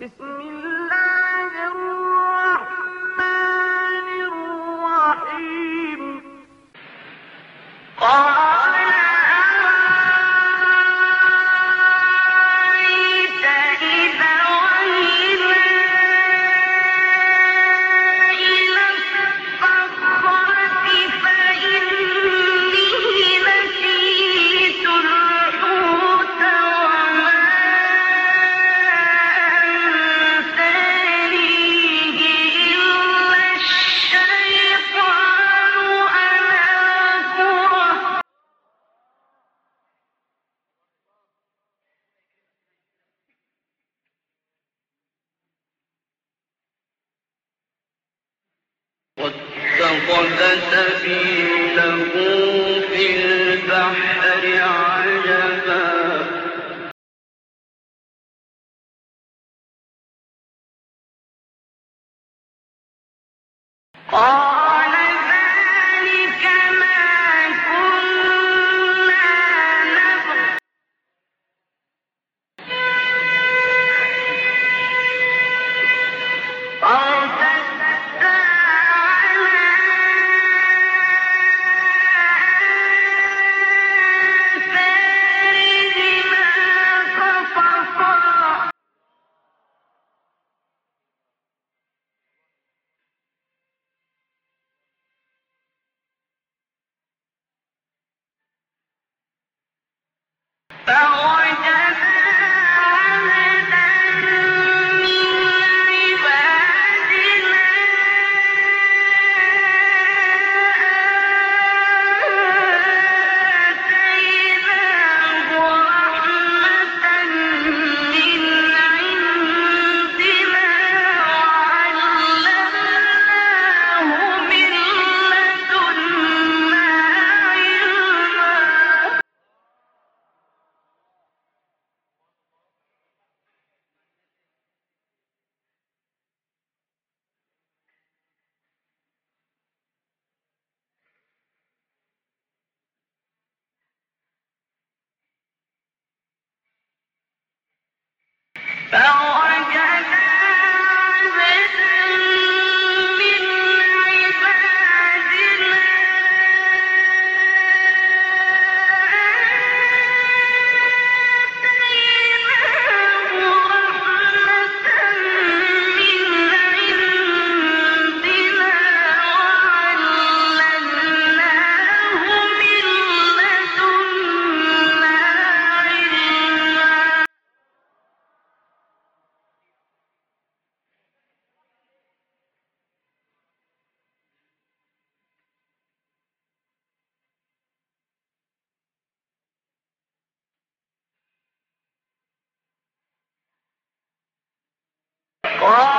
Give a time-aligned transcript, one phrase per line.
[0.00, 0.57] بسم الله
[100.86, 101.67] فوجدا
[148.90, 149.87] فوجدا
[195.69, 195.98] قال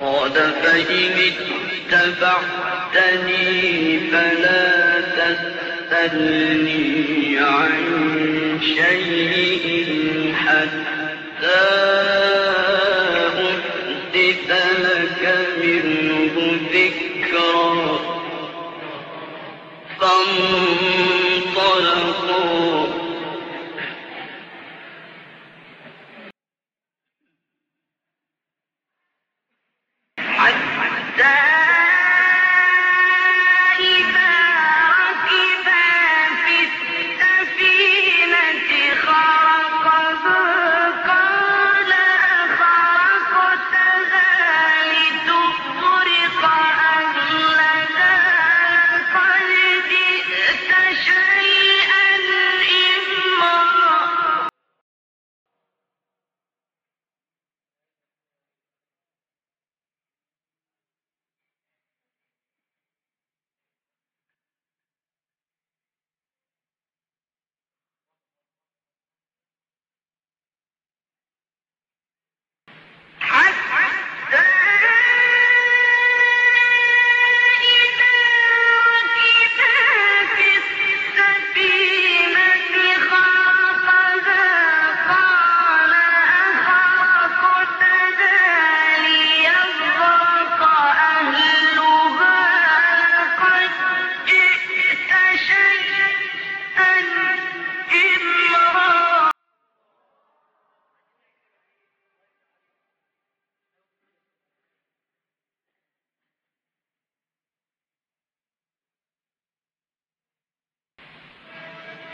[0.00, 0.32] قال
[0.62, 1.32] فإن
[1.92, 5.00] اتبعتني فلا
[5.90, 12.45] تسألني عن شيء حتى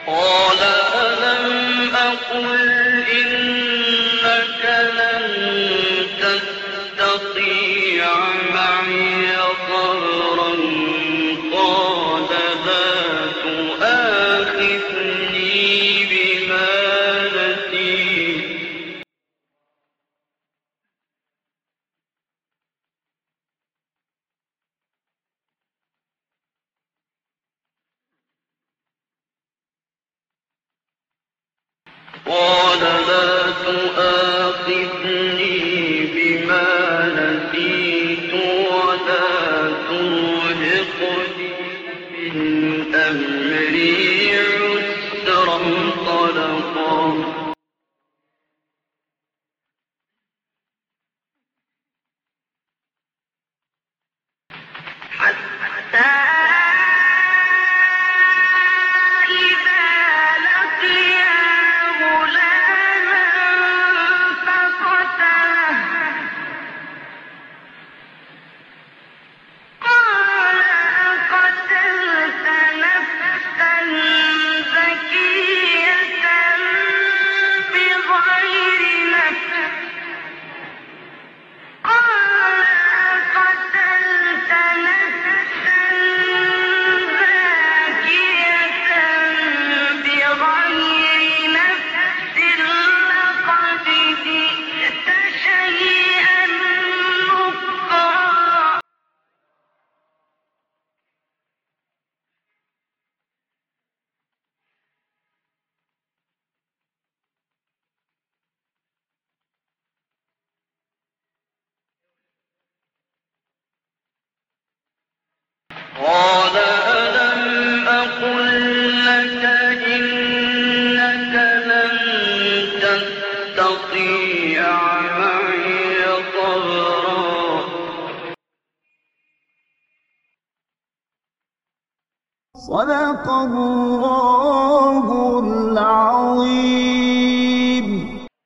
[0.06, 0.58] قال
[0.94, 3.61] ألم أقل إن
[43.82, 44.11] be